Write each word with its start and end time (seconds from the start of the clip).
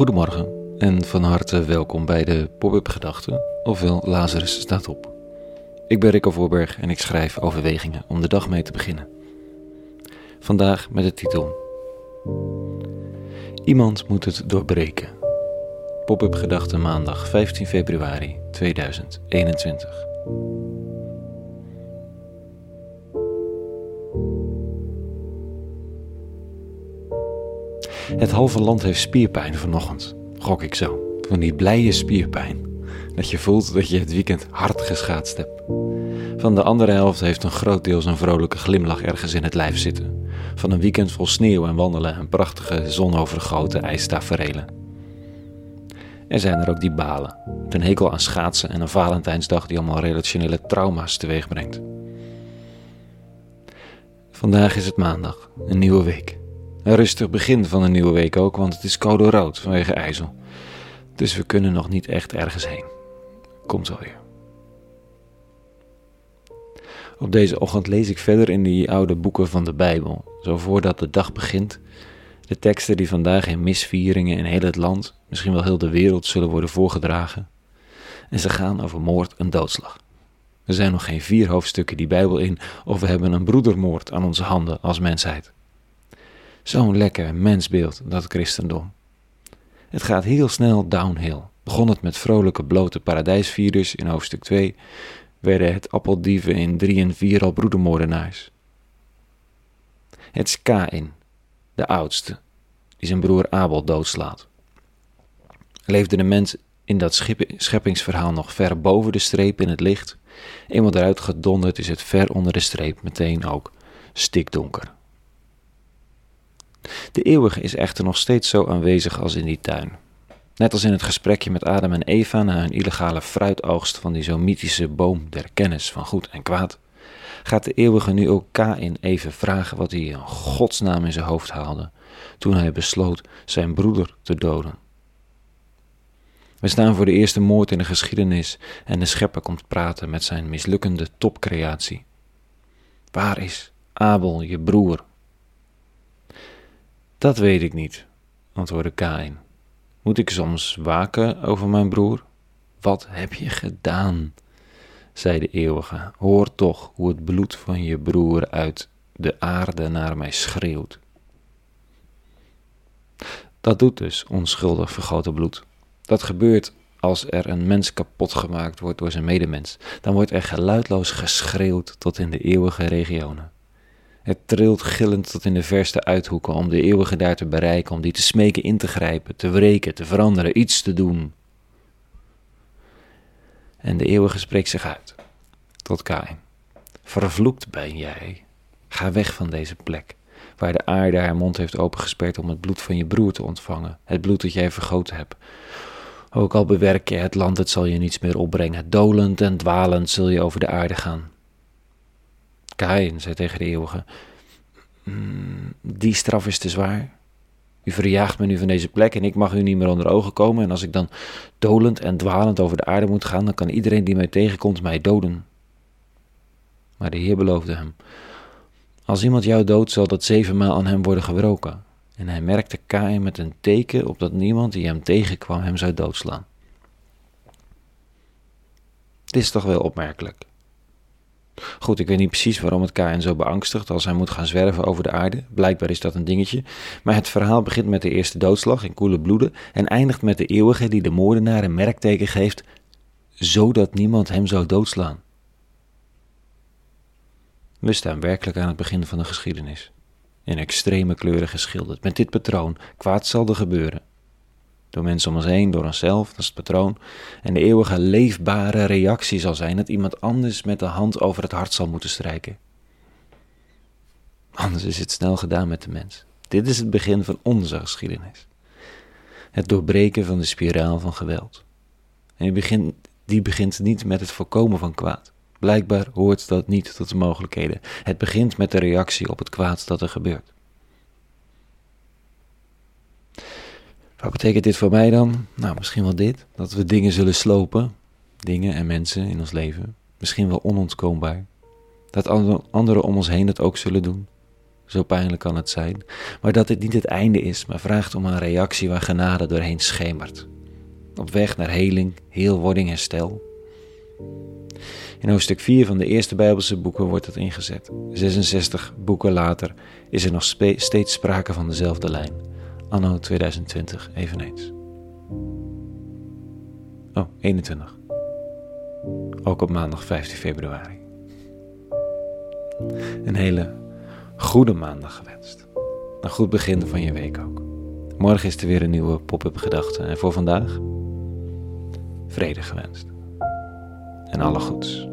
Goedemorgen 0.00 0.74
en 0.78 1.04
van 1.04 1.22
harte 1.22 1.64
welkom 1.64 2.06
bij 2.06 2.24
de 2.24 2.50
Pop-up 2.58 2.88
Gedachten, 2.88 3.40
ofwel 3.62 4.02
Lazarus 4.04 4.60
staat 4.60 4.88
op. 4.88 5.12
Ik 5.86 6.00
ben 6.00 6.10
Rico 6.10 6.30
Voorberg 6.30 6.80
en 6.80 6.90
ik 6.90 6.98
schrijf 6.98 7.38
overwegingen 7.38 8.02
om 8.08 8.20
de 8.20 8.28
dag 8.28 8.48
mee 8.48 8.62
te 8.62 8.72
beginnen. 8.72 9.08
Vandaag 10.38 10.90
met 10.90 11.04
de 11.04 11.12
titel 11.12 11.56
Iemand 13.64 14.08
moet 14.08 14.24
het 14.24 14.42
doorbreken. 14.46 15.08
Pop-up 16.04 16.34
Gedachten 16.34 16.80
maandag 16.80 17.28
15 17.28 17.66
februari 17.66 18.36
2021. 18.50 20.04
Het 28.16 28.30
halve 28.30 28.60
land 28.60 28.82
heeft 28.82 29.00
spierpijn 29.00 29.54
vanochtend, 29.54 30.14
gok 30.38 30.62
ik 30.62 30.74
zo. 30.74 31.18
Van 31.28 31.40
die 31.40 31.54
blije 31.54 31.92
spierpijn. 31.92 32.68
Dat 33.14 33.30
je 33.30 33.38
voelt 33.38 33.74
dat 33.74 33.88
je 33.88 33.98
het 33.98 34.12
weekend 34.12 34.46
hard 34.50 34.80
geschaatst 34.80 35.36
hebt. 35.36 35.62
Van 36.36 36.54
de 36.54 36.62
andere 36.62 36.92
helft 36.92 37.20
heeft 37.20 37.44
een 37.44 37.50
groot 37.50 37.84
deel 37.84 38.02
zijn 38.02 38.16
vrolijke 38.16 38.58
glimlach 38.58 39.02
ergens 39.02 39.34
in 39.34 39.42
het 39.42 39.54
lijf 39.54 39.78
zitten. 39.78 40.28
Van 40.54 40.70
een 40.70 40.80
weekend 40.80 41.12
vol 41.12 41.26
sneeuw 41.26 41.66
en 41.66 41.74
wandelen 41.74 42.14
en 42.14 42.28
prachtige 42.28 42.90
zonovergoten 42.90 43.82
ijstaferelen. 43.82 44.66
Er 46.28 46.40
zijn 46.40 46.58
er 46.58 46.70
ook 46.70 46.80
die 46.80 46.92
balen, 46.92 47.36
met 47.64 47.74
een 47.74 47.82
hekel 47.82 48.12
aan 48.12 48.20
schaatsen 48.20 48.70
en 48.70 48.80
een 48.80 48.88
Valentijnsdag 48.88 49.66
die 49.66 49.78
allemaal 49.78 50.00
relationele 50.00 50.60
trauma's 50.66 51.16
teweeg 51.16 51.48
brengt. 51.48 51.80
Vandaag 54.30 54.76
is 54.76 54.86
het 54.86 54.96
maandag, 54.96 55.50
een 55.66 55.78
nieuwe 55.78 56.02
week. 56.02 56.39
Rustig 56.94 57.30
begin 57.30 57.64
van 57.64 57.82
een 57.82 57.92
nieuwe 57.92 58.12
week 58.12 58.36
ook, 58.36 58.56
want 58.56 58.74
het 58.74 58.84
is 58.84 58.98
code 58.98 59.30
rood 59.30 59.58
vanwege 59.58 59.94
ijzel. 59.94 60.34
Dus 61.14 61.36
we 61.36 61.44
kunnen 61.44 61.72
nog 61.72 61.88
niet 61.88 62.06
echt 62.06 62.32
ergens 62.32 62.68
heen. 62.68 62.84
Komt 63.66 63.88
wel 63.88 63.98
weer. 63.98 64.18
Op 67.18 67.32
deze 67.32 67.60
ochtend 67.60 67.86
lees 67.86 68.08
ik 68.08 68.18
verder 68.18 68.50
in 68.50 68.62
die 68.62 68.90
oude 68.90 69.14
boeken 69.14 69.48
van 69.48 69.64
de 69.64 69.72
Bijbel. 69.72 70.24
Zo 70.42 70.58
voordat 70.58 70.98
de 70.98 71.10
dag 71.10 71.32
begint. 71.32 71.78
De 72.40 72.58
teksten 72.58 72.96
die 72.96 73.08
vandaag 73.08 73.46
in 73.46 73.62
misvieringen 73.62 74.38
in 74.38 74.44
heel 74.44 74.60
het 74.60 74.76
land, 74.76 75.14
misschien 75.28 75.52
wel 75.52 75.64
heel 75.64 75.78
de 75.78 75.90
wereld, 75.90 76.26
zullen 76.26 76.48
worden 76.48 76.70
voorgedragen. 76.70 77.48
En 78.30 78.40
ze 78.40 78.48
gaan 78.48 78.80
over 78.80 79.00
moord 79.00 79.34
en 79.36 79.50
doodslag. 79.50 79.98
Er 80.64 80.74
zijn 80.74 80.92
nog 80.92 81.04
geen 81.04 81.20
vier 81.20 81.48
hoofdstukken 81.48 81.96
die 81.96 82.06
Bijbel 82.06 82.38
in, 82.38 82.58
of 82.84 83.00
we 83.00 83.06
hebben 83.06 83.32
een 83.32 83.44
broedermoord 83.44 84.12
aan 84.12 84.24
onze 84.24 84.42
handen 84.42 84.80
als 84.80 84.98
mensheid. 84.98 85.52
Zo'n 86.62 86.96
lekker 86.96 87.34
mensbeeld, 87.34 88.00
dat 88.04 88.24
christendom. 88.24 88.92
Het 89.88 90.02
gaat 90.02 90.24
heel 90.24 90.48
snel 90.48 90.88
downhill. 90.88 91.40
Begon 91.62 91.88
het 91.88 92.02
met 92.02 92.16
vrolijke 92.16 92.64
blote 92.64 93.00
paradijsvierders 93.00 93.94
in 93.94 94.06
hoofdstuk 94.06 94.44
2, 94.44 94.74
werden 95.38 95.72
het 95.72 95.90
appeldieven 95.90 96.54
in 96.54 96.78
3 96.78 97.00
en 97.00 97.14
4 97.14 97.42
al 97.42 97.52
broedermoordenaars. 97.52 98.50
Het 100.30 100.48
is 100.48 100.62
Kain, 100.62 101.12
de 101.74 101.86
oudste, 101.86 102.38
die 102.96 103.08
zijn 103.08 103.20
broer 103.20 103.46
Abel 103.50 103.84
doodslaat. 103.84 104.48
Leefde 105.84 106.16
de 106.16 106.22
mens 106.22 106.56
in 106.84 106.98
dat 106.98 107.24
scheppingsverhaal 107.56 108.32
nog 108.32 108.52
ver 108.52 108.80
boven 108.80 109.12
de 109.12 109.18
streep 109.18 109.60
in 109.60 109.68
het 109.68 109.80
licht, 109.80 110.16
eenmaal 110.68 110.94
eruit 110.94 111.20
gedonderd 111.20 111.78
is 111.78 111.88
het 111.88 112.02
ver 112.02 112.30
onder 112.30 112.52
de 112.52 112.60
streep 112.60 113.02
meteen 113.02 113.44
ook 113.44 113.72
stikdonker. 114.12 114.94
De 117.12 117.22
eeuwige 117.22 117.60
is 117.60 117.74
echter 117.74 118.04
nog 118.04 118.16
steeds 118.16 118.48
zo 118.48 118.66
aanwezig 118.66 119.20
als 119.20 119.34
in 119.34 119.44
die 119.44 119.58
tuin. 119.60 119.92
Net 120.56 120.72
als 120.72 120.84
in 120.84 120.92
het 120.92 121.02
gesprekje 121.02 121.50
met 121.50 121.64
Adam 121.64 121.92
en 121.92 122.02
Eva 122.02 122.42
na 122.42 122.64
een 122.64 122.70
illegale 122.70 123.20
fruitoogst 123.20 123.98
van 123.98 124.12
die 124.12 124.22
zo 124.22 124.38
mythische 124.38 124.88
boom 124.88 125.26
der 125.30 125.48
kennis 125.54 125.92
van 125.92 126.06
goed 126.06 126.28
en 126.28 126.42
kwaad, 126.42 126.78
gaat 127.42 127.64
de 127.64 127.72
eeuwige 127.72 128.12
nu 128.12 128.28
ook 128.28 128.44
Kain 128.50 128.96
even 129.00 129.32
vragen 129.32 129.76
wat 129.76 129.90
hij 129.90 130.00
in 130.00 130.18
godsnaam 130.18 131.04
in 131.04 131.12
zijn 131.12 131.24
hoofd 131.24 131.50
haalde 131.50 131.90
toen 132.38 132.54
hij 132.54 132.72
besloot 132.72 133.28
zijn 133.44 133.74
broeder 133.74 134.14
te 134.22 134.34
doden. 134.34 134.74
We 136.60 136.68
staan 136.68 136.94
voor 136.94 137.04
de 137.04 137.12
eerste 137.12 137.40
moord 137.40 137.70
in 137.70 137.78
de 137.78 137.84
geschiedenis 137.84 138.58
en 138.84 138.98
de 138.98 139.06
schepper 139.06 139.40
komt 139.40 139.68
praten 139.68 140.10
met 140.10 140.24
zijn 140.24 140.48
mislukkende 140.48 141.06
topcreatie. 141.18 142.04
Waar 143.10 143.38
is 143.38 143.72
Abel, 143.92 144.42
je 144.42 144.60
broer? 144.60 145.04
Dat 147.20 147.38
weet 147.38 147.62
ik 147.62 147.72
niet, 147.72 148.06
antwoordde 148.52 148.90
Kain. 148.90 149.38
Moet 150.02 150.18
ik 150.18 150.30
soms 150.30 150.76
waken 150.80 151.42
over 151.42 151.68
mijn 151.68 151.88
broer? 151.88 152.24
Wat 152.80 153.06
heb 153.08 153.32
je 153.34 153.48
gedaan? 153.48 154.34
zei 155.12 155.38
de 155.38 155.48
eeuwige. 155.48 156.12
Hoor 156.18 156.54
toch 156.54 156.92
hoe 156.94 157.08
het 157.08 157.24
bloed 157.24 157.56
van 157.56 157.82
je 157.82 157.98
broer 157.98 158.50
uit 158.50 158.88
de 159.12 159.40
aarde 159.40 159.88
naar 159.88 160.16
mij 160.16 160.30
schreeuwt. 160.30 160.98
Dat 163.60 163.78
doet 163.78 163.96
dus 163.96 164.24
onschuldig 164.24 164.92
vergoten 164.92 165.34
bloed. 165.34 165.64
Dat 166.02 166.22
gebeurt 166.22 166.72
als 167.00 167.26
er 167.30 167.48
een 167.48 167.66
mens 167.66 167.92
kapot 167.92 168.34
gemaakt 168.34 168.80
wordt 168.80 168.98
door 168.98 169.10
zijn 169.10 169.24
medemens. 169.24 169.76
Dan 170.00 170.14
wordt 170.14 170.30
er 170.30 170.42
geluidloos 170.42 171.10
geschreeuwd 171.10 172.00
tot 172.00 172.18
in 172.18 172.30
de 172.30 172.38
eeuwige 172.38 172.84
regionen. 172.84 173.52
Het 174.30 174.48
trilt 174.48 174.82
gillend 174.82 175.30
tot 175.30 175.44
in 175.44 175.54
de 175.54 175.62
verste 175.62 176.00
uithoeken 176.04 176.54
om 176.54 176.68
de 176.68 176.82
eeuwige 176.82 177.16
daar 177.16 177.36
te 177.36 177.46
bereiken, 177.46 177.94
om 177.94 178.00
die 178.00 178.12
te 178.12 178.22
smeken 178.22 178.62
in 178.62 178.78
te 178.78 178.88
grijpen, 178.88 179.36
te 179.36 179.48
wreken, 179.50 179.94
te 179.94 180.04
veranderen, 180.04 180.58
iets 180.58 180.82
te 180.82 180.92
doen. 180.92 181.32
En 183.76 183.96
de 183.96 184.04
eeuwige 184.04 184.38
spreekt 184.38 184.68
zich 184.68 184.84
uit 184.84 185.14
tot 185.82 186.02
Kain. 186.02 186.38
Vervloekt 187.02 187.70
ben 187.70 187.96
jij. 187.96 188.44
Ga 188.88 189.12
weg 189.12 189.34
van 189.34 189.50
deze 189.50 189.74
plek, 189.74 190.14
waar 190.56 190.72
de 190.72 190.86
aarde 190.86 191.18
haar 191.18 191.36
mond 191.36 191.56
heeft 191.56 191.78
opengesperd 191.78 192.38
om 192.38 192.48
het 192.48 192.60
bloed 192.60 192.82
van 192.82 192.96
je 192.96 193.06
broer 193.06 193.32
te 193.32 193.42
ontvangen, 193.42 193.98
het 194.04 194.20
bloed 194.20 194.40
dat 194.40 194.52
jij 194.52 194.70
vergoten 194.70 195.16
hebt. 195.16 195.34
Ook 196.30 196.54
al 196.54 196.64
bewerk 196.64 197.08
je 197.08 197.16
het 197.16 197.34
land, 197.34 197.58
het 197.58 197.70
zal 197.70 197.84
je 197.84 197.98
niets 197.98 198.18
meer 198.18 198.38
opbrengen. 198.38 198.90
Dolend 198.90 199.40
en 199.40 199.56
dwalend 199.56 200.10
zul 200.10 200.28
je 200.28 200.42
over 200.42 200.60
de 200.60 200.68
aarde 200.68 200.94
gaan. 200.94 201.30
Kain 202.86 203.20
zei 203.20 203.34
tegen 203.34 203.58
de 203.58 203.64
eeuwige, 203.64 204.04
mm, 205.02 205.72
die 205.80 206.14
straf 206.14 206.46
is 206.46 206.58
te 206.58 206.68
zwaar. 206.68 207.12
U 207.84 207.90
verjaagt 207.90 208.38
me 208.38 208.46
nu 208.46 208.58
van 208.58 208.66
deze 208.66 208.88
plek 208.88 209.14
en 209.14 209.24
ik 209.24 209.34
mag 209.34 209.54
u 209.54 209.62
niet 209.62 209.76
meer 209.76 209.88
onder 209.88 210.08
ogen 210.08 210.32
komen. 210.32 210.64
En 210.64 210.70
als 210.70 210.82
ik 210.82 210.92
dan 210.92 211.08
dolend 211.58 212.00
en 212.00 212.16
dwalend 212.16 212.60
over 212.60 212.76
de 212.76 212.84
aarde 212.84 213.06
moet 213.06 213.24
gaan, 213.24 213.44
dan 213.44 213.54
kan 213.54 213.68
iedereen 213.68 214.04
die 214.04 214.16
mij 214.16 214.26
tegenkomt 214.26 214.82
mij 214.82 215.00
doden. 215.00 215.46
Maar 216.96 217.10
de 217.10 217.16
Heer 217.16 217.36
beloofde 217.36 217.74
hem, 217.74 217.94
als 219.04 219.24
iemand 219.24 219.44
jou 219.44 219.64
doodt, 219.64 219.90
zal 219.90 220.06
dat 220.06 220.24
zevenmaal 220.24 220.74
aan 220.74 220.86
hem 220.86 221.02
worden 221.02 221.24
gewroken. 221.24 221.84
En 222.16 222.28
hij 222.28 222.40
merkte 222.40 222.78
Kain 222.86 223.22
met 223.22 223.38
een 223.38 223.54
teken 223.60 224.06
op 224.06 224.18
dat 224.18 224.32
niemand 224.32 224.72
die 224.72 224.86
hem 224.86 225.02
tegenkwam 225.02 225.62
hem 225.62 225.76
zou 225.76 225.94
doodslaan. 225.94 226.46
Dit 229.24 229.42
is 229.42 229.50
toch 229.50 229.64
wel 229.64 229.80
opmerkelijk. 229.80 230.48
Goed, 231.78 231.98
ik 231.98 232.06
weet 232.06 232.18
niet 232.18 232.28
precies 232.28 232.60
waarom 232.60 232.82
het 232.82 232.92
Kain 232.92 233.22
zo 233.22 233.34
beangstigt 233.34 233.90
als 233.90 234.04
hij 234.04 234.14
moet 234.14 234.30
gaan 234.30 234.46
zwerven 234.46 234.84
over 234.84 235.02
de 235.02 235.10
aarde. 235.10 235.44
Blijkbaar 235.54 235.90
is 235.90 236.00
dat 236.00 236.14
een 236.14 236.24
dingetje. 236.24 236.62
Maar 237.02 237.14
het 237.14 237.28
verhaal 237.28 237.62
begint 237.62 237.86
met 237.86 238.02
de 238.02 238.10
eerste 238.10 238.38
doodslag 238.38 238.84
in 238.84 238.94
koele 238.94 239.20
bloeden 239.20 239.52
en 239.72 239.86
eindigt 239.86 240.22
met 240.22 240.38
de 240.38 240.46
eeuwige 240.46 240.88
die 240.88 241.02
de 241.02 241.10
moordenaar 241.10 241.64
een 241.64 241.74
merkteken 241.74 242.26
geeft, 242.26 242.64
zodat 243.34 243.94
niemand 243.94 244.28
hem 244.28 244.46
zou 244.46 244.66
doodslaan. 244.66 245.22
We 247.80 247.92
staan 247.92 248.20
werkelijk 248.20 248.58
aan 248.58 248.68
het 248.68 248.76
begin 248.76 249.06
van 249.06 249.18
de 249.18 249.24
geschiedenis. 249.24 249.92
In 250.44 250.58
extreme 250.58 251.14
kleuren 251.14 251.48
geschilderd. 251.48 252.02
Met 252.02 252.16
dit 252.16 252.30
patroon, 252.30 252.76
kwaad 252.96 253.26
zal 253.26 253.46
er 253.46 253.54
gebeuren. 253.54 254.02
Door 254.90 255.02
mensen 255.02 255.30
om 255.30 255.36
ons 255.36 255.44
heen, 255.44 255.70
door 255.70 255.84
onszelf, 255.84 256.30
dat 256.30 256.38
is 256.38 256.46
het 256.46 256.54
patroon. 256.54 256.98
En 257.42 257.54
de 257.54 257.60
eeuwige 257.60 257.98
leefbare 257.98 258.84
reactie 258.84 259.40
zal 259.40 259.54
zijn 259.54 259.76
dat 259.76 259.88
iemand 259.88 260.20
anders 260.20 260.62
met 260.62 260.78
de 260.78 260.84
hand 260.84 261.20
over 261.20 261.42
het 261.42 261.52
hart 261.52 261.72
zal 261.72 261.86
moeten 261.86 262.08
strijken. 262.08 262.58
Anders 264.54 264.84
is 264.84 264.98
het 264.98 265.10
snel 265.10 265.36
gedaan 265.36 265.68
met 265.68 265.82
de 265.82 265.90
mens. 265.90 266.24
Dit 266.48 266.68
is 266.68 266.78
het 266.78 266.90
begin 266.90 267.24
van 267.24 267.38
onze 267.42 267.80
geschiedenis. 267.80 268.46
Het 269.50 269.68
doorbreken 269.68 270.24
van 270.24 270.38
de 270.38 270.44
spiraal 270.44 270.98
van 270.98 271.12
geweld. 271.12 271.64
En 272.36 272.44
die 272.44 272.52
begint, 272.52 272.94
die 273.24 273.42
begint 273.42 273.78
niet 273.78 274.04
met 274.04 274.20
het 274.20 274.30
voorkomen 274.30 274.78
van 274.78 274.94
kwaad. 274.94 275.32
Blijkbaar 275.58 276.06
hoort 276.12 276.48
dat 276.48 276.68
niet 276.68 276.96
tot 276.96 277.08
de 277.08 277.16
mogelijkheden. 277.16 277.80
Het 278.02 278.18
begint 278.18 278.56
met 278.56 278.70
de 278.70 278.78
reactie 278.78 279.28
op 279.28 279.38
het 279.38 279.48
kwaad 279.48 279.86
dat 279.86 280.00
er 280.00 280.08
gebeurt. 280.08 280.52
Wat 284.20 284.32
betekent 284.32 284.64
dit 284.64 284.76
voor 284.76 284.90
mij 284.90 285.10
dan? 285.10 285.46
Nou, 285.54 285.74
misschien 285.78 286.02
wel 286.02 286.14
dit: 286.14 286.46
dat 286.54 286.72
we 286.72 286.84
dingen 286.84 287.12
zullen 287.12 287.34
slopen, 287.34 287.94
dingen 288.36 288.74
en 288.74 288.86
mensen 288.86 289.26
in 289.26 289.40
ons 289.40 289.52
leven. 289.52 289.94
Misschien 290.18 290.48
wel 290.48 290.62
onontkoombaar. 290.62 291.46
Dat 292.10 292.28
anderen 292.70 293.02
om 293.02 293.16
ons 293.16 293.28
heen 293.28 293.46
dat 293.46 293.60
ook 293.60 293.76
zullen 293.76 294.02
doen. 294.02 294.26
zo 294.86 295.02
pijnlijk 295.02 295.40
kan 295.40 295.56
het 295.56 295.68
zijn, 295.68 296.02
maar 296.40 296.52
dat 296.52 296.66
dit 296.66 296.80
niet 296.80 296.92
het 296.92 297.04
einde 297.04 297.40
is, 297.40 297.66
maar 297.66 297.80
vraagt 297.80 298.14
om 298.14 298.24
een 298.24 298.38
reactie 298.38 298.88
waar 298.88 299.00
genade 299.00 299.46
doorheen 299.46 299.80
schemert. 299.80 300.46
Op 301.16 301.30
weg 301.30 301.56
naar 301.56 301.70
heling, 301.70 302.12
heelwording, 302.28 302.88
herstel. 302.88 303.42
In 305.18 305.28
hoofdstuk 305.28 305.60
4 305.60 305.86
van 305.86 305.98
de 305.98 306.06
eerste 306.06 306.34
Bijbelse 306.34 306.76
boeken 306.76 307.04
wordt 307.04 307.26
het 307.26 307.36
ingezet. 307.36 307.90
66 308.12 308.94
boeken 308.98 309.32
later 309.32 309.74
is 310.10 310.24
er 310.24 310.32
nog 310.32 310.42
steeds 310.76 311.12
sprake 311.12 311.52
van 311.52 311.68
dezelfde 311.68 312.10
lijn. 312.10 312.49
Anno 312.90 313.18
2020 313.18 314.10
eveneens. 314.14 314.72
Oh, 317.14 317.26
21. 317.40 317.98
Ook 319.42 319.62
op 319.62 319.70
maandag 319.70 320.04
15 320.04 320.36
februari. 320.36 320.98
Een 323.24 323.34
hele 323.34 323.74
goede 324.36 324.72
maandag 324.72 325.16
gewenst. 325.16 325.66
Een 326.20 326.30
goed 326.30 326.50
begin 326.50 326.86
van 326.86 327.00
je 327.00 327.12
week 327.12 327.38
ook. 327.38 327.62
Morgen 328.18 328.48
is 328.48 328.56
er 328.56 328.66
weer 328.66 328.82
een 328.82 328.90
nieuwe 328.90 329.18
pop-up 329.18 329.56
gedachte. 329.56 330.02
En 330.02 330.18
voor 330.18 330.32
vandaag, 330.32 330.78
vrede 332.26 332.62
gewenst. 332.62 333.06
En 334.30 334.40
alle 334.40 334.60
goeds. 334.60 335.09